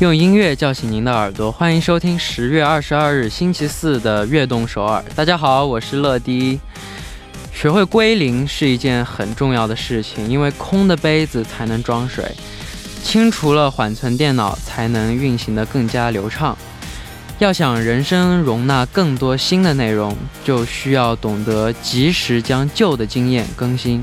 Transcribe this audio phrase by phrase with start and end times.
[0.00, 5.04] 用音乐叫醒您的耳朵，欢迎收听十月二十二日星期四的悦动首尔。
[5.14, 6.58] 大家好，我是乐迪。
[7.52, 12.24] 学会归零是一件很重要的事情，因为空的杯子才能装水，
[13.04, 16.56] 清除了缓存电脑才能运行得更加流畅。
[17.38, 24.02] 要想人生容纳更多新的内容，就需要懂得及时将旧的经验更新。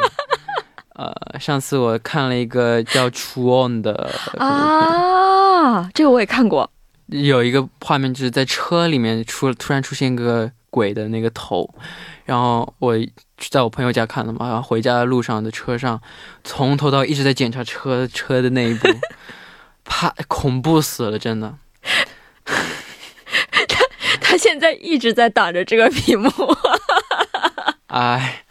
[0.94, 6.70] 呃，上次我看了一个叫《True On》的啊，这个我也看过。
[7.06, 11.72] 有一个画面就是在车里面出突然出现一个鬼的那个头，
[12.26, 12.94] 然后我
[13.38, 15.98] 在我朋友家看的嘛，然后回家的路上的车上，
[16.44, 18.88] 从头到一直在检查车车的那一部。
[19.88, 21.56] 怕 恐怖死了，真的。
[22.44, 23.84] 他
[24.20, 26.30] 他现在一直在挡着这个屏幕。
[27.88, 28.44] 哎。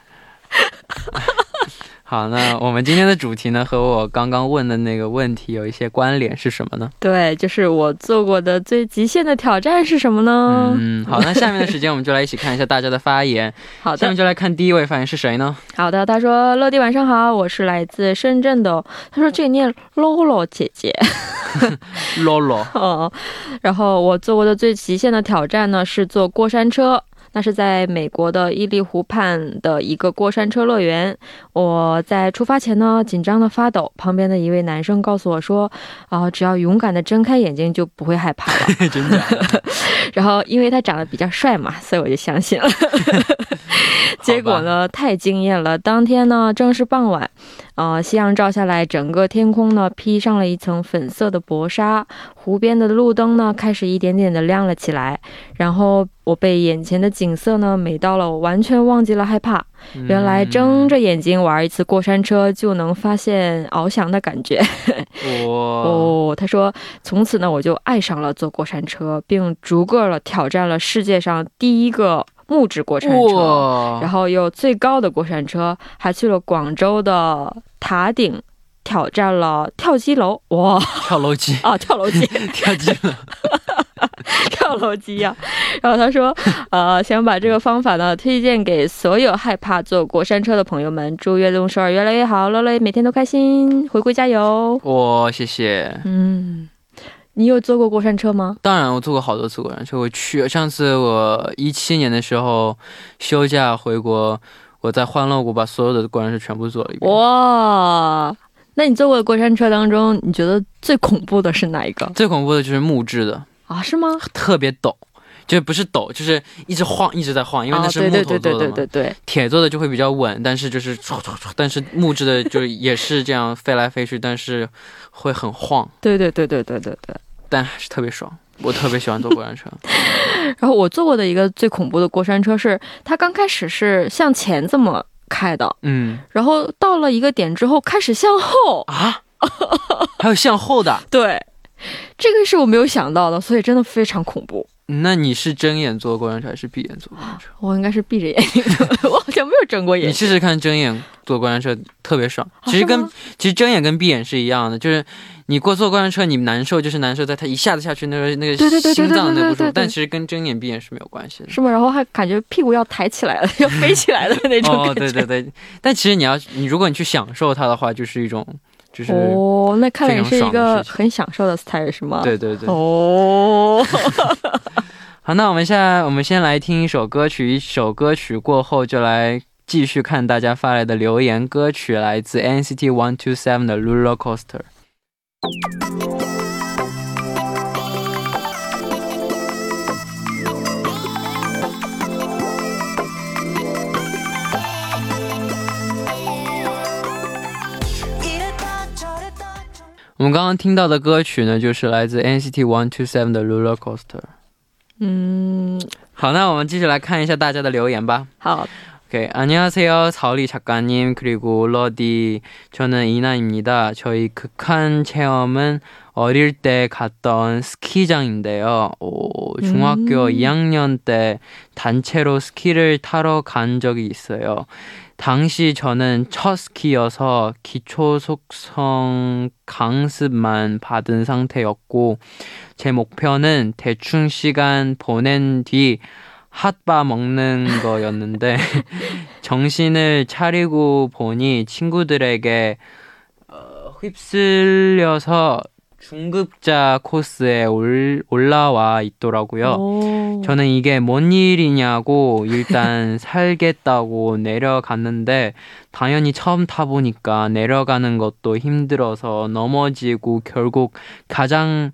[2.09, 6.89] 好，那我们今天的主题呢，和我刚刚问的那个问题有一些关联，是什么呢？
[7.01, 10.73] 对，就是我做过的最极限的挑战是什么呢？
[10.79, 13.53] 嗯，好，那下面的时间我们就来一起看一下大家的发言。
[13.83, 15.53] 好的，下面就来看第一位发言是谁呢？
[15.75, 18.81] 好的，他说：“乐迪晚上好，我是来自深圳的。”
[19.11, 20.97] 他说：“这个念 Lolo 姐姐。
[22.23, 22.65] ”Lolo。
[22.73, 23.11] 哦，
[23.61, 27.03] 然后我做过的最极限的挑战呢，是坐过山车。
[27.37, 31.15] 那是在美国的伊利湖畔的一个过山车乐园。
[31.53, 33.91] 我在出发前呢，紧张的发抖。
[33.95, 35.71] 旁边的一位男生告诉我说
[36.09, 38.59] ：“啊，只要勇敢的睁开眼睛，就不会害怕了。
[38.89, 39.21] ”真的。
[40.15, 42.67] 然后，因为他长得比较帅嘛，所以我就相信了。
[44.23, 45.77] 结果呢，太惊艳了。
[45.77, 47.29] 当天呢，正是傍晚。
[47.77, 52.03] 啊，夕阳照下来，整个天空呢披上了一层粉色的薄纱，
[52.33, 55.19] 湖边的路灯呢开始一点点的亮了起来。
[55.57, 59.63] 然后我被眼前的景色呢美到了，我完全忘记了害怕。
[60.07, 64.59] 原来睁着眼睛玩一次过山车就能发现翱翔的感觉。
[65.45, 65.53] 哇！
[65.53, 72.25] 哦，他说，从此呢我就爱上了坐过山车，并逐个了挑战了世界上第一个。
[72.47, 78.41] 木质过山车，然后又最高的过山车，还去了广州的塔顶，
[78.83, 80.41] 挑战了跳机楼。
[80.49, 83.13] 哇，跳楼机 啊，跳楼机， 跳机了，
[84.49, 85.35] 跳楼机呀！
[85.81, 86.35] 然后他说，
[86.71, 91.15] 呃，想把这个方法呢推荐给所有害怕坐过山车的朋友们。
[91.17, 94.79] 祝悦动首尔越来越好，乐乐每天都开心，回归加油！
[94.83, 95.99] 哇，谢谢。
[96.05, 96.69] 嗯。
[97.37, 98.57] 你有坐过过山车吗？
[98.63, 99.99] 当然，我坐过好多次过山车。
[99.99, 102.75] 我去上次我一七年的时候
[103.19, 104.41] 休假回国，
[104.81, 107.11] 我在欢乐谷把所有的过山车全部坐了一遍。
[107.11, 108.35] 哇！
[108.73, 112.11] 那你坐过的过山车当中，你觉得最恐怖的是哪一个？
[112.15, 113.83] 最恐怖的就是木质的啊？
[113.83, 114.07] 是吗？
[114.33, 114.95] 特别陡，
[115.45, 118.59] 就不是陡，就是一直晃，一直在晃，因为那是木头做的嘛。
[118.59, 119.15] 对对对对对对。
[119.27, 120.97] 铁做的就会比较稳，但是就是
[121.55, 124.67] 但是木质的就也是这样飞来飞去，但是
[125.11, 125.87] 会很晃。
[126.01, 127.15] 对对对对对对对。
[127.49, 129.69] 但还是特别爽，我特别喜欢坐过山车。
[130.59, 139.21] 然后我坐过的一个最恐怖的过山车是，它刚开始是向前这么开的，嗯，然后到了一个点之后开始向后啊，
[140.19, 141.39] 还有向后的， 对，
[142.17, 144.67] 这个是我没有想到的，所以真的非常恐怖。
[144.89, 147.49] 那你是睁眼坐过山车还是闭眼坐过山车？
[147.59, 148.63] 我应该是闭着眼睛，
[149.03, 150.07] 我好像没有睁过眼。
[150.07, 152.49] 你试试看睁眼坐过山车，特别爽。
[152.67, 153.05] 其实跟
[153.37, 155.05] 其实睁眼跟闭眼是一样的，就是
[155.47, 158.57] 你过坐过山车，你难受就是难受在它一下子下去那个那个
[158.93, 161.49] 心脏那不舒服，但其实跟睁眼闭眼是没有关系的。
[161.49, 161.71] 是吗？
[161.71, 165.45] 然后还感觉屁股要抬起来了，要飞起来的那种哦，对对对。
[165.81, 168.45] 但其实你要你如果你去享受它的话，就是一种。
[168.93, 172.21] 就是哦，那看来是一个很享受的 style 是吗？
[172.23, 172.67] 对对对。
[172.67, 173.85] 哦，
[175.21, 181.47] 好，那我们现在我们先来听一首歌曲，一首歌曲过后就来继续看大家发来的留言。
[181.47, 184.61] 歌曲来自 NCT One Two Seven 的 Roller Coaster。
[185.39, 185.47] 我
[200.23, 204.23] 们刚刚听到的歌曲呢，就是来自 NCT One Two Seven 的 Roller Coaster。
[204.99, 205.79] 嗯，
[206.13, 208.25] 好，那我们继续来看一下大家的留言吧。
[208.39, 208.67] 好，
[209.07, 209.29] 오케이.
[209.31, 210.11] 안녕하세요.
[210.11, 212.41] 사울리 작가님 그리고 러디
[212.73, 213.93] 저는 이나입니다.
[213.95, 215.79] 저희 극한 체험은
[216.11, 218.91] 어릴 때 갔던 스키장인데요.
[218.99, 220.31] 오, 중학교 음.
[220.33, 221.39] 2학년 때
[221.73, 224.65] 단체로 스키를 타러 간 적이 있어요.
[225.15, 232.19] 당시 저는 첫 스키여서 기초 속성 강습만 받은 상태였고
[232.75, 235.99] 제 목표는 대충 시간 보낸 뒤
[236.49, 238.57] 핫바 먹는 거였는데
[239.41, 242.77] 정신을 차리고 보니 친구들에게
[243.49, 245.61] 어, 휩쓸려서
[245.99, 249.73] 중급자 코스에 올, 올라와 있더라고요.
[249.73, 250.41] 오.
[250.45, 255.53] 저는 이게 뭔 일이냐고 일단 살겠다고 내려갔는데
[255.91, 260.93] 당연히 처음 타보니까 내려가는 것도 힘들어서 넘어지고 결국
[261.27, 261.91] 가장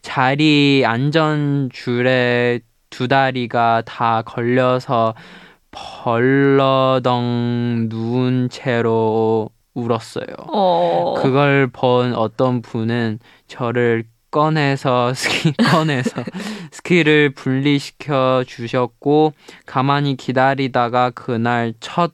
[0.00, 2.60] 자리 안전 줄에
[2.92, 5.14] 두 다리가 다 걸려서
[5.72, 7.22] 벌러덩
[7.88, 10.26] 누운 채로 울었어요.
[10.52, 11.14] 어.
[11.16, 13.18] 그걸 본 어떤 분은
[13.48, 16.22] 저를 꺼내서 스키 꺼내서
[16.70, 19.32] 스키를 분리시켜 주셨고
[19.64, 22.12] 가만히 기다리다가 그날 첫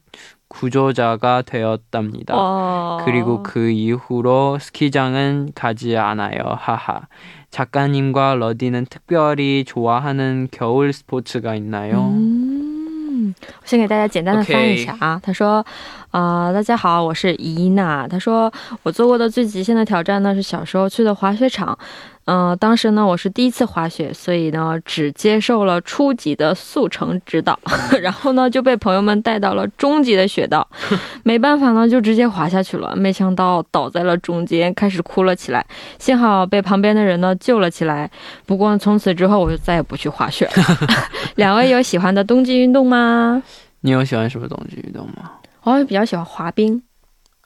[0.49, 2.37] 구조자가 되었답니다.
[2.37, 2.99] 와.
[3.05, 6.41] 그리고 그 이후로 스키장은 가지 않아요.
[6.59, 7.03] 하하.
[7.52, 12.12] 작가님과 러디는 특별히 좋아하는 겨울 스포츠가 있나요?
[12.12, 15.20] 嗯，我先给大家简单的翻译一下啊。
[15.24, 15.64] 他说，
[16.11, 18.09] 啊、大家好，我是伊娜。
[18.09, 18.51] 他说，
[18.83, 21.79] 我做过的最极限的挑战呢是小时候去的滑雪场。
[22.25, 27.59] 嗯、当时呢我是第一次滑雪，所以呢只接受了初级的速成指导，
[28.01, 30.67] 然后呢就被朋友们带到了中级的雪道，
[31.25, 32.97] 没办法呢就直接滑下去了。
[32.97, 35.65] 没想到倒在了中间，开始哭了起来。
[35.99, 38.11] 幸好被旁边的人呢救了起来。
[38.47, 40.89] 不过从此之后我就再也不去滑雪了。
[41.37, 43.43] 两位有喜欢的冬季运动吗？
[43.83, 45.31] 你有喜欢什么冬季运动吗？
[45.63, 46.83] 我比较喜欢滑冰。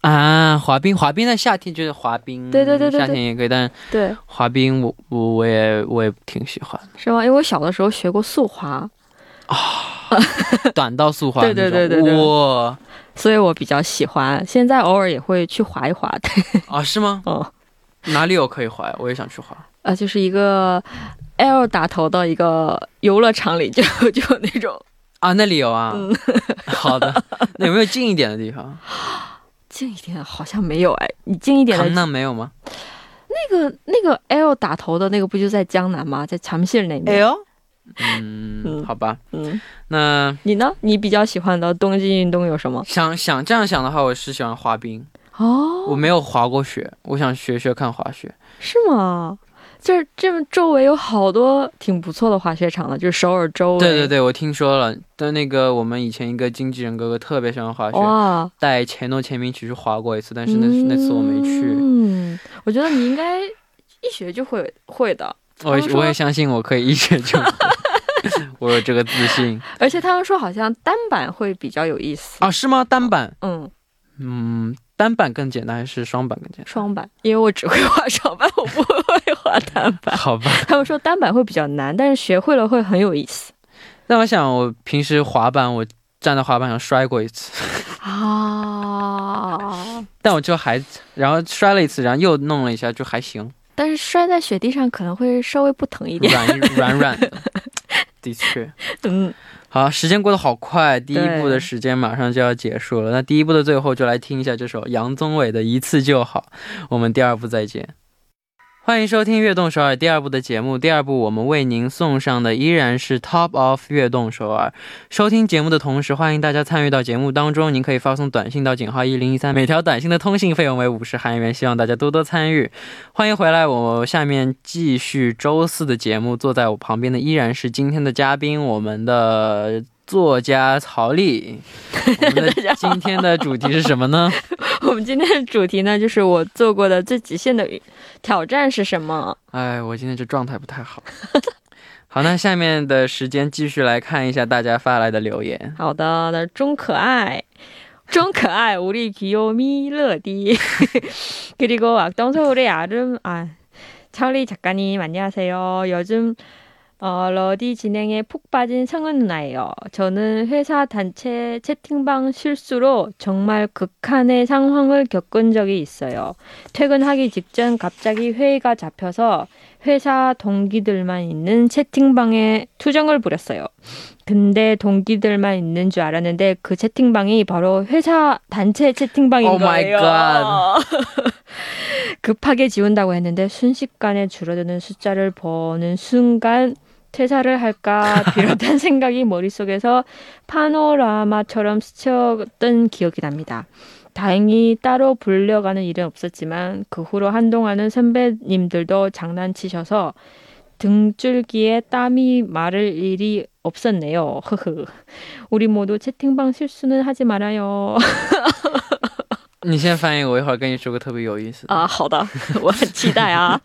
[0.03, 7.25] 啊，滑冰，滑冰在夏天就是滑冰，对对对对对夏天也可以，但对，滑冰我我我也我也挺喜欢，是吗？
[7.25, 8.89] 因为我小的时候学过速滑
[9.47, 9.59] 啊，
[10.75, 12.77] 短道速滑对对对对对哇
[13.15, 14.45] 所以我比较喜欢。
[14.47, 16.11] 现在偶尔也会去滑一滑。
[16.21, 17.23] 对，啊是吗？
[17.27, 17.47] 哦，
[18.07, 18.97] 哪里有可以滑呀？
[18.99, 19.57] 我也想去滑。
[19.83, 20.83] 啊，就是一个
[21.37, 24.75] L 打头的一个游乐场里就就有那种
[25.23, 25.93] 啊，那里有啊。
[25.95, 26.13] 嗯
[26.67, 27.15] 好的，
[27.59, 28.77] 那有没有近一点的地方？
[29.69, 31.09] 近一点，好像没有哎。
[31.25, 32.51] 你近一点的那没有吗？
[33.29, 36.27] 那个那个 L 打头的那个不就在江南吗？
[36.27, 37.21] 在长信那边。
[37.21, 37.35] 呦，
[37.99, 39.17] 嗯，嗯好吧。
[39.31, 40.73] 嗯，那你呢？
[40.81, 42.83] 你比较喜欢的冬季运动有什么？
[42.85, 45.07] 想想这样想的话，我是喜欢滑冰。
[45.37, 48.35] 哦，我没有滑过雪，我想学学看滑雪。
[48.59, 49.39] 是吗？
[49.83, 53.81] 就是这么周围有好多挺不错的滑雪场的，就是首尔周围。
[53.81, 54.97] 对对对，我听说了。
[55.17, 61.63] 但那个我们以前一个经纪人哥哥特别喜欢滑雪，哇，带钱诺钱明一起去滑过一次，但是那、那次我没去。
[61.65, 65.35] 嗯，我觉得你应该一学就会会的。
[65.65, 67.47] 我我也相信我可以一学就会，
[68.59, 72.39] 我有这个自信 而且他们说好像单板会比较有意思。
[72.45, 72.51] 啊？
[72.51, 72.85] 是吗？
[72.85, 73.71] 单板，嗯，
[74.19, 79.99] 嗯，单板更简单还是双板更简单双板，因为我只会滑双板，我不会滑单单？
[80.03, 80.17] 板。
[80.17, 80.51] 好吧。
[80.69, 83.53] 他们说单板会比较难，但是学会了会很有意思
[84.07, 85.85] 但我想，我平时滑板，我
[86.21, 87.51] 站在滑板上摔过一次，
[88.01, 89.59] 啊。
[90.21, 90.83] 但我就还，
[91.15, 96.33] 然后摔了一次，然后又弄了一下，就还行，但是摔在雪地上可能会稍微不疼一点。
[96.33, 97.33] 软软软的，
[98.21, 98.71] 的确。
[99.03, 99.33] 嗯，
[99.75, 103.11] 好，时间过得好快，第一部的时间马上就要结束了。
[103.11, 106.45] 那第一部的最后，就来听一下这首杨宗纬的《一次就好》。
[106.91, 107.89] 我们第二部再见。
[108.85, 110.77] 欢迎收听《悦动首尔》第二部的节目。
[110.77, 114.75] 第二部我们为您送上的依然是 Top of 悦动首尔。
[115.09, 117.73] 收听节目的同时，欢迎大家参与到节目当中。
[117.73, 121.55] 您可以发送短信到井号一零一三，每条短信的通信费用为五十韩元。
[121.55, 122.69] 希望大家多多参与。
[123.13, 126.37] 欢迎回来，我下面继续周四的节目。
[126.37, 131.61] 坐在我旁边的依然是今天的嘉宾，我们的作家曹丽。
[132.05, 134.29] 我们的 今天的主题是什么呢？
[134.82, 137.68] 我 们今天的主题呢，就是我做过的最极限的
[138.22, 139.38] 挑战是什么？
[139.52, 141.04] 哎，我今天这状态不太好。
[142.08, 145.76] 好，那下面的时间继续来看一下大家发来的留言。
[145.78, 147.44] 好的，那中可爱。
[148.10, 150.58] 좀可爱, 우리 귀요미 러디.
[151.58, 153.50] 그리고 악동서울의 아름, 아,
[154.14, 155.84] 차울리 작가님, 안녕하세요.
[155.90, 156.34] 요즘
[157.05, 159.73] 어, 러디 진행에 푹 빠진 성은 누나예요.
[159.91, 166.37] 저는 회사 단체 채팅방 실수로 정말 극한의 상황을 겪은 적이 있어요.
[166.73, 169.49] 퇴근하기 직전 갑자기 회의가 잡혀서
[169.85, 173.67] 회사 동기들만 있는 채팅방에 투정을 부렸어요.
[174.25, 179.99] 근데 동기들만 있는 줄 알았는데 그 채팅방이 바로 회사 단체 채팅방인 Oh 거예요.
[182.23, 186.77] 급하게 지운다고 했는데 순식간에 줄어드는 숫자를 보는 순간
[187.12, 190.04] 퇴사를 할까 비롯한 생각이 머릿속에서
[190.48, 193.66] 파노라마처럼 스쳤던 기억이 납니다.
[194.14, 200.14] 다행히 따로 불려가는 일은 없었지만 그 후로 한동안은 선배님들도 장난치셔서
[200.80, 204.42] 등줄기에 땀이 마를 일이 없었네요.
[204.44, 204.86] 흐흐.
[205.50, 207.98] 우리 모두 채팅방 실수는 하지 말아요.
[209.64, 211.74] 你先翻译，我一会儿跟你说个特别有意思的。
[211.76, 212.26] 啊，好的，
[212.62, 213.60] 我很期待啊。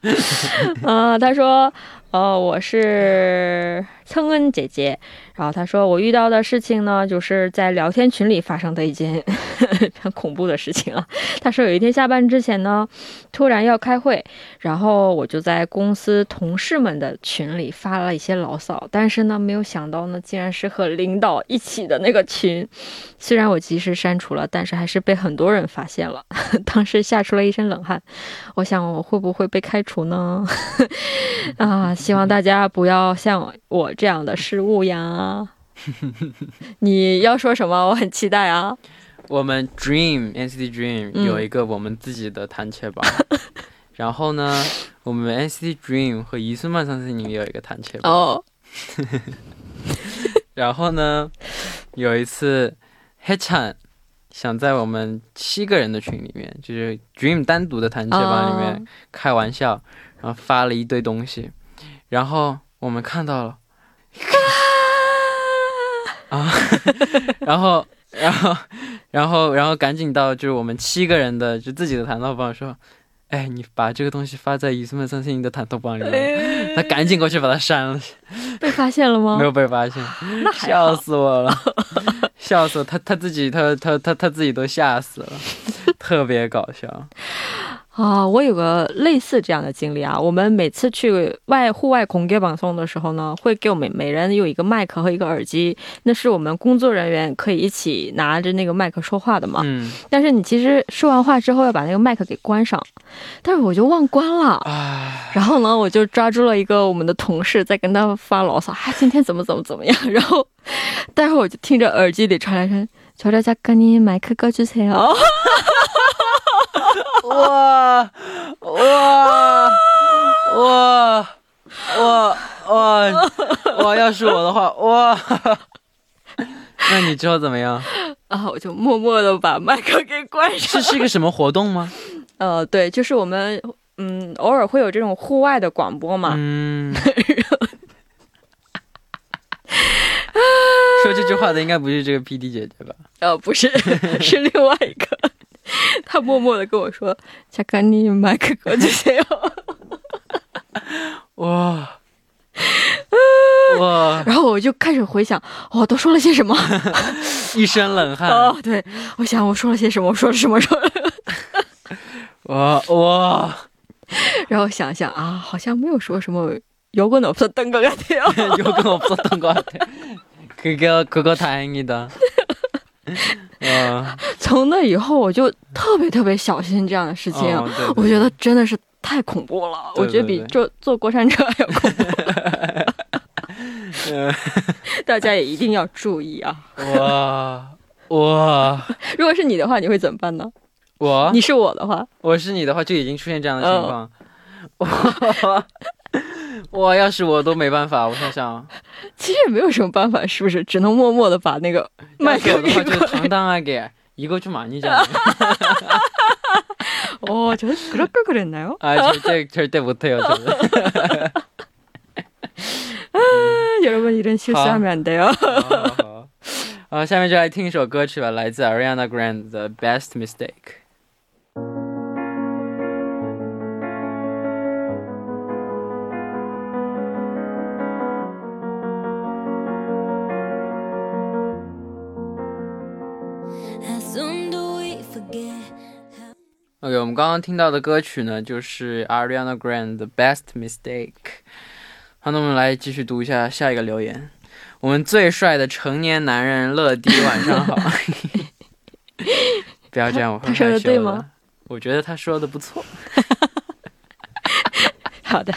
[0.82, 1.72] 啊，他说，
[2.11, 4.97] 呃，我是蹭恩姐姐。
[5.35, 9.23] 然后他说，我遇到的事情呢，就是在聊天群里发生的一件
[10.01, 11.05] 很恐怖的事情啊。
[11.41, 12.87] 他说，有一天下班之前呢，
[13.31, 14.23] 突然要开会，
[14.59, 22.67] 然后我就在公司同事们的群里发了一些牢骚，但是呢，没有想到呢，竟然是和领导一起的那个群。
[23.19, 26.23] 虽然我及时删除了，但是还是被很多人发现了，
[26.65, 28.01] 当时吓出了一身冷汗。
[28.55, 30.43] 我想我会不会被开除呢？
[31.57, 35.47] 啊，希望大家不要像我这样的失误呀。
[36.79, 37.87] 你要说什么？
[37.89, 38.75] 我很期待啊。
[39.27, 43.05] 我们 Dream NCT Dream 嗯有一个我们自己的弹切榜，
[43.95, 44.63] 然后呢，
[45.03, 48.11] 我们 NCT Dream 和伊孙曼桑斯宁也有一个弹切榜。
[48.11, 48.43] 哦，
[50.55, 51.29] 然后呢，
[51.95, 52.75] 有一次
[53.19, 53.75] 黑产
[54.31, 59.81] 想在我们七个人的群里面，就是 Dream 单独的弹切吧里面哦开玩笑，
[60.21, 61.51] 然后发了一堆东西，
[62.09, 63.57] 然后我们看到了，
[66.29, 66.51] 啊，
[67.41, 67.85] 然后。
[68.09, 68.55] 然后，
[69.11, 72.75] 然后，然后赶紧到就是我们七个人的就自己的弹头榜说，
[73.27, 77.99] 哎，你把这个东西发在伊斯曼三星的弹头榜里面，他赶紧过去把它删了，
[78.61, 79.43] 被发现了吗没？
[79.43, 80.01] 有被发现。
[80.41, 80.95] 那笑。
[80.95, 81.53] 死我了，
[82.39, 82.81] 笑死！
[82.85, 85.33] 他他自己他他他他自己都吓死了，
[85.99, 87.07] 特别搞笑。
[87.96, 90.18] 啊，我有个类似这样的经历啊。
[90.18, 99.60] 我们每次去外户外空给榜送的时候呢，会给我们每人有一个麦克和一个耳机，那是我们工作人员可以一起拿着那个麦克说话的嘛。
[99.64, 102.82] 嗯，但是你其实说完话之后要把那个麦克给关上，
[103.42, 104.56] 但是我就忘关了。
[104.64, 109.94] 唉，然后呢，我就抓住了一个我们的同事在跟他发牢骚，啊，今天怎么怎么怎么样。
[110.10, 110.46] 然后
[111.12, 115.14] 待会儿我就听着耳机里传来声，저저작가님麦克꺼주세요。
[117.29, 118.11] 哇
[118.59, 119.69] 哇
[120.55, 121.27] 哇
[121.97, 122.37] 哇
[122.67, 123.27] 哇
[123.83, 123.95] 哇！
[123.95, 125.17] 要是我的话，哇，
[126.91, 127.81] 那你之后怎么样？
[128.27, 130.89] 啊，我就默默的把麦克给关上这。
[130.89, 131.91] 是一个什么活动吗？
[132.37, 133.61] 呃，对，就是我们
[133.97, 136.33] 嗯，偶尔会有这种户外的广播嘛。
[136.35, 136.93] 嗯。
[141.03, 142.93] 说这句话的应该不是这个 PD 姐姐吧？
[143.19, 143.69] 呃，不是，
[144.19, 145.17] 是另外一个。
[146.16, 147.16] 他默默的跟我说：“
[147.52, 149.22] 작가님麦克꺼주세요。
[151.36, 151.98] 哇
[153.78, 154.22] 哇！
[154.26, 156.56] 然后我就开始回想，我、都说了些什么？
[157.56, 158.30] 一身冷汗。
[158.30, 158.84] 哦，对，
[159.16, 160.08] 我想我说了些什么？
[160.08, 160.60] 我说了什么？
[160.60, 160.90] 说了。
[162.44, 163.56] 哇哇！
[164.48, 166.52] 然后想想啊，好像没有说什么
[166.92, 168.22] 摇滚 없었던것같아요。
[168.58, 169.86] 요건없었던것같아
[170.56, 172.08] 그거 그거 다행이다.
[173.61, 174.05] 와
[174.39, 177.55] 从那以后，我就特别特别小心这样的事情。
[177.57, 182.03] 哦对对我觉得真的是太恐怖了，对我觉得比坐坐过山车还要恐怖。
[184.11, 184.31] 呃
[185.05, 186.55] 大家也一定要注意啊！
[186.95, 187.67] 哇
[188.09, 188.85] 哇！
[189.17, 190.45] 如果是你的话，你会怎么办呢？
[190.99, 194.09] 我你是我的话，我是你的话，就已经出现这样的情况。
[194.77, 194.85] 我
[196.70, 198.66] 我要是我都没办法，我想想，
[199.16, 200.62] 其实也没有什么办法，是不是？
[200.64, 203.90] 只能默默的把那个麦要是克我的话就给关。
[204.16, 205.04] 당당하게이거좀아니잖아
[207.22, 208.76] 哦，저그럴걸그랬나요？
[208.80, 210.46] 아 절대 절대 못해요 저는.
[213.84, 215.32] 여러분 이런 실수하면 안 돼요.
[215.32, 216.28] 好 好
[216.90, 220.46] 好，下面就来听一首歌曲吧，来自 Ariana Grande 的《Best Mistake》。
[236.87, 241.11] OK，我们刚刚听到的歌曲呢，就是 Ariana Grande 的《Best Mistake》。
[242.19, 244.29] 好，那我们来继续读一下下一个留言。
[244.79, 247.75] 我们最帅的成年男人乐迪，晚上好。
[249.91, 251.25] 不要这样，我说的对吗？
[251.67, 252.81] 我觉得他说的不错。
[255.23, 255.53] 好的，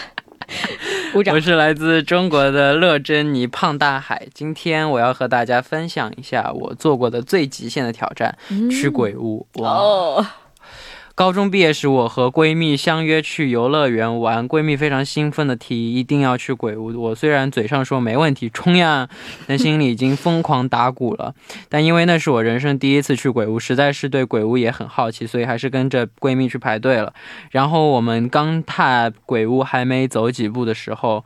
[1.13, 1.41] 鼓掌我。
[1.41, 4.27] 是来自中国的乐珍妮胖大海。
[4.35, 8.37] 今天我要和大家分享一下我做过的最极限的挑战——
[8.69, 9.47] 去鬼屋。
[9.59, 9.71] 哇！
[9.71, 10.27] 哦，
[11.15, 16.99] 高中毕业时，我和闺蜜相约去游乐园玩，闺蜜非常兴奋的提议一定要去鬼屋。
[16.99, 19.09] 我虽然嘴上说没问题，冲呀，
[19.47, 21.35] 但心里已经疯狂打鼓了。
[21.69, 27.13] 但因为那是我人生第一次去鬼屋，实在是对鬼屋也很好奇，所以还是跟着闺蜜去排队了。
[27.51, 31.25] 然后我们刚踏鬼屋还没走几步的时候，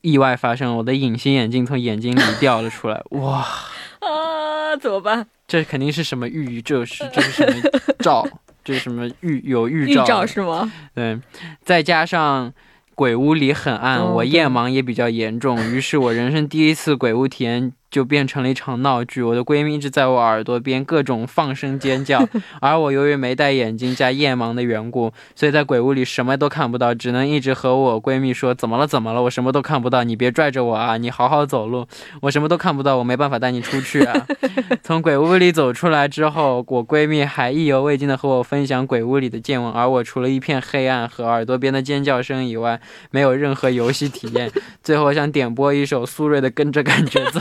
[0.00, 3.02] 意外发生，我的隐形眼镜从眼睛里掉了出来。
[3.10, 3.46] 哇！
[4.00, 5.26] 啊，怎么办？
[5.46, 7.62] 这肯定是什么预这是这是什么
[7.98, 8.26] 兆？
[8.64, 10.26] 这是什么预有预预兆？
[10.26, 10.72] 是吗？
[10.94, 11.20] 对，
[11.62, 12.52] 再加上
[12.94, 19.22] 鬼屋里很暗，哦我夜盲也比较严重，于是我人生第一次鬼屋体验就变成了一场闹剧。
[19.22, 22.28] 我的闺蜜一直在我耳朵边各种放声尖叫，
[22.60, 28.84] 而我由于没戴眼镜加夜盲的缘故，所以在鬼屋里什么都看不到，只能一直和我闺蜜说：“怎么了？
[28.84, 29.22] 怎么了？
[29.22, 30.96] 我什么都看不到，你别拽着我啊！
[30.96, 31.86] 你好好走路，
[32.22, 34.26] 我什么都看不到，我没办法带你出去啊！”
[34.82, 42.80] 从鬼屋里走出来之后，我闺蜜还意犹未尽的和我分享鬼屋里的见闻，而我除了一片黑暗和耳朵边的尖叫声以外，
[43.12, 44.50] 没有任何游戏体验。
[44.82, 47.38] 最后想点播一首苏芮的《跟着感觉走》，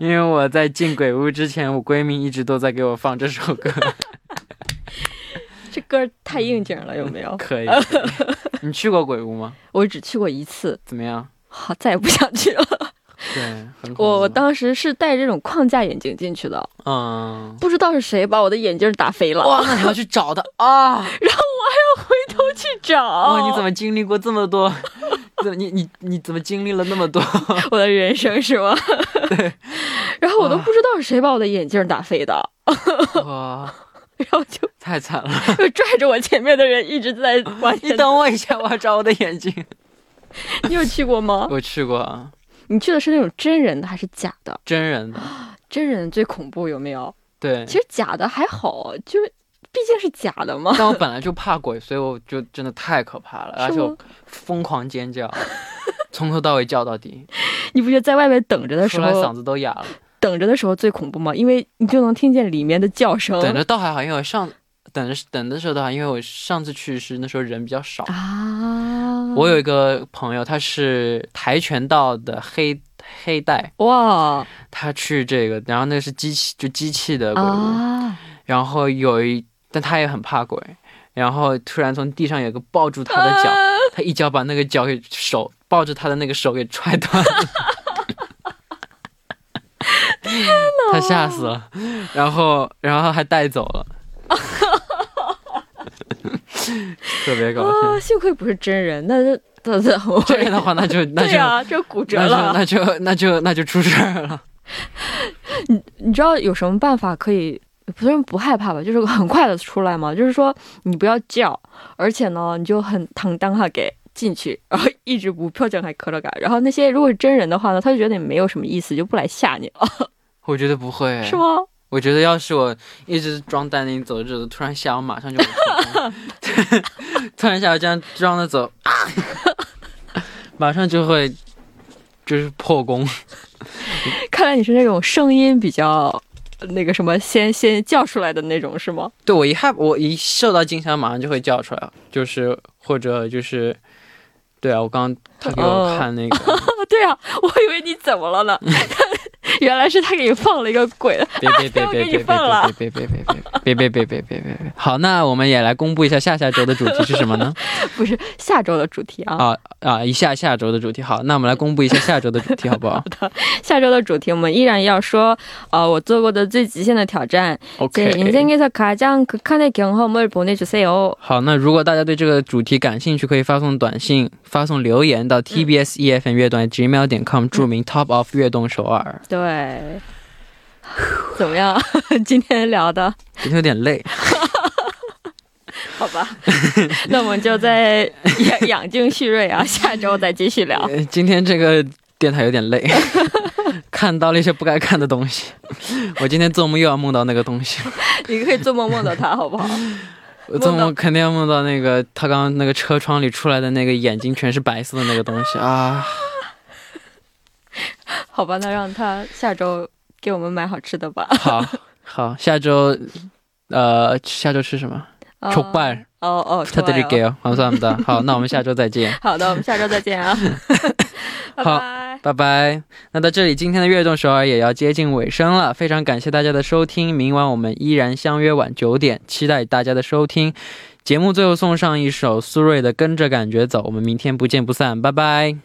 [0.00, 3.70] 因为我在进鬼屋之前，我闺蜜一直都在给我放这首歌。
[5.70, 7.34] 这歌太应景了，有没有？
[7.40, 7.66] 可以，
[8.60, 9.54] 你去过鬼屋吗？
[9.72, 11.26] 我只去过一次，怎么样？
[11.48, 12.64] 好，再也不想去了。
[13.34, 13.66] 对，
[13.96, 20.96] 我我当时是戴这种框架眼镜进去的，嗯，不知道是谁把我的眼镜打飞了，哇，那你要去找他啊！
[21.20, 23.00] 然后我还要回头去找。
[23.00, 24.70] 哇，你怎么经历过这么多？
[25.54, 27.22] 你你你怎么经历了那么多？
[27.70, 28.74] 我的人生是吗？
[29.28, 29.52] 对。
[30.20, 32.34] 然后我都不知道是谁把我的眼镜打飞的，
[33.24, 33.72] 哇，
[34.16, 35.30] 然后就太惨了！
[35.58, 37.92] 就拽着我前面的人一直在往你。
[37.96, 39.52] 等我一下，我要找我的眼镜。
[40.68, 41.48] 你有去过吗？
[41.50, 42.30] 我去过啊，
[42.68, 44.60] 你去的是那种真人的还是假的？
[44.64, 45.18] 真人的，
[45.68, 47.12] 真人最恐怖，有没有？
[47.40, 47.66] 对。
[47.66, 49.32] 其实假的还好，就是
[49.72, 50.74] 毕竟是假的嘛。
[50.78, 53.96] 但我本来就怕鬼，所以我就真的太可怕了，而且我？
[54.26, 55.30] 疯狂尖叫，
[56.10, 57.26] 从头到尾叫到底，
[57.72, 59.84] 你不觉得在外面等着的时出来嗓，子都哑了。
[60.20, 61.34] 等着的时候最恐怖吗？
[61.34, 63.40] 因为你就能听见里面的叫声。
[63.42, 64.48] 等着倒还好，因为我上
[64.92, 68.04] 等着等的时候倒还好，因为我上次去是那时候人比较少。
[68.04, 69.34] 啊！
[69.34, 72.80] 我有一个朋友，他是跆拳道的黑
[73.24, 78.18] 黑带，哇他去这个，然后那是机器就机器的鬼屋，啊！
[78.44, 80.60] 然后有一，但他也很怕鬼，
[81.14, 83.56] 然后突然从地上有个抱住他的脚，啊
[83.94, 87.30] 他一脚把那个脚给手抱着他的那个手给踹断了。
[90.92, 91.68] 他吓死了，
[92.14, 93.86] 然后然后还带走了，
[97.24, 97.88] 特别搞笑。
[97.88, 97.98] 啊！
[98.00, 102.52] 幸亏不是真人，那就那那我这样的话， 那就那就、对啊，这骨折那就了。
[102.54, 104.42] 那就那就那就出事儿了。
[105.98, 107.60] 你知道有什么办法可以？
[107.96, 110.14] 不是不害怕吧，就是 很快的出来嘛。
[110.14, 111.58] 就是说你不要叫，
[111.96, 116.30] 而且呢，你就很坦荡哈给进去，然后一直不표정还磕了嘎。
[116.40, 120.10] 然后那些如果是真人的话呢，他就觉得你没有什么意思，就不来吓你了，
[120.46, 121.36] 我觉得不会，是？
[121.36, 121.42] 吗？
[121.92, 125.50] 我觉得要是我一直装淡定走着走着，突然吓我，马上就会
[127.36, 128.90] 突然吓我这样装着走啊，
[130.56, 131.30] 马上就会
[132.24, 133.06] 就是破功。
[134.30, 136.22] 看来你是那种声音比较
[136.70, 139.10] 那个什么，先先叫出来的那种，是吗？
[139.24, 143.76] 对我一害我一受到惊吓，马上就会叫出来，就是或者就是，
[144.60, 148.58] 对啊，我刚刚他给我看那个，哦， 对啊，我以为你怎么了呢？
[149.60, 151.16] 原来是他给你放了一个鬼。
[151.40, 154.72] 别别别别别别别别别别别 别别别别别别别！
[154.74, 157.52] 好，那我们也来公布一下下下周的主题是什么呢？
[157.96, 160.04] 不是下周的主题啊啊啊！
[160.04, 162.94] 一下下周的主题，好，那我们来公布一下下周的主题，好不好？
[163.18, 163.32] 好的。
[163.62, 165.36] 下周的主题我们依然要说，
[165.70, 167.58] 呃，我做过的最极限的挑战。
[167.92, 168.12] 对。
[171.18, 179.20] 好，那如果大家对这个主题感兴趣，可以发送短信、发送留言到 TBS EFM 乐短 Gmail 点 com，注明 Top of 乐动首尔。
[179.28, 180.00] 对。
[181.38, 181.80] 怎么样？
[182.24, 184.04] 今天聊的今天有点累，
[185.98, 186.28] 好吧？
[187.08, 190.78] 那我们就再养养精蓄锐啊，下周再继续聊。
[190.90, 191.84] 呃今天这个
[192.18, 192.84] 电台有点累，
[193.90, 195.52] 看到了一些不该看的东西。
[196.20, 197.80] 我今天做梦又要梦到那个东西，
[198.28, 199.68] 你可以做梦梦到他，好不好？
[200.48, 206.04] 我做梦肯定要梦到那个他刚刚那个车窗里出来的那个眼睛全是白色的那个东西啊！
[208.30, 209.88] 好吧，那让他下周
[210.21, 211.27] 给我们买好吃的吧。
[211.39, 211.65] 好
[212.03, 212.97] 好，下周
[213.69, 215.05] 呃下周吃什么？
[215.39, 218.03] 哦 족발 哦哦， 부탁드릴게요 좋아요 감사합니다。
[218.03, 219.13] 好，那我们下周再见。
[219.21, 220.35] 好的，我们下周再见啊，
[221.55, 222.19] 拜好拜。
[222.23, 222.83] 拜拜。
[223.11, 227.13] 那到这里，今天的悦动首尔也要接近尾声了，非常感谢大家的收听。
[227.13, 230.51] 明晚我们依然相约晚九点，期待大家的收听。
[231.03, 235.55] 节目最后送上一首苏芮的《跟着感觉走》，我们明天不见不散，拜拜。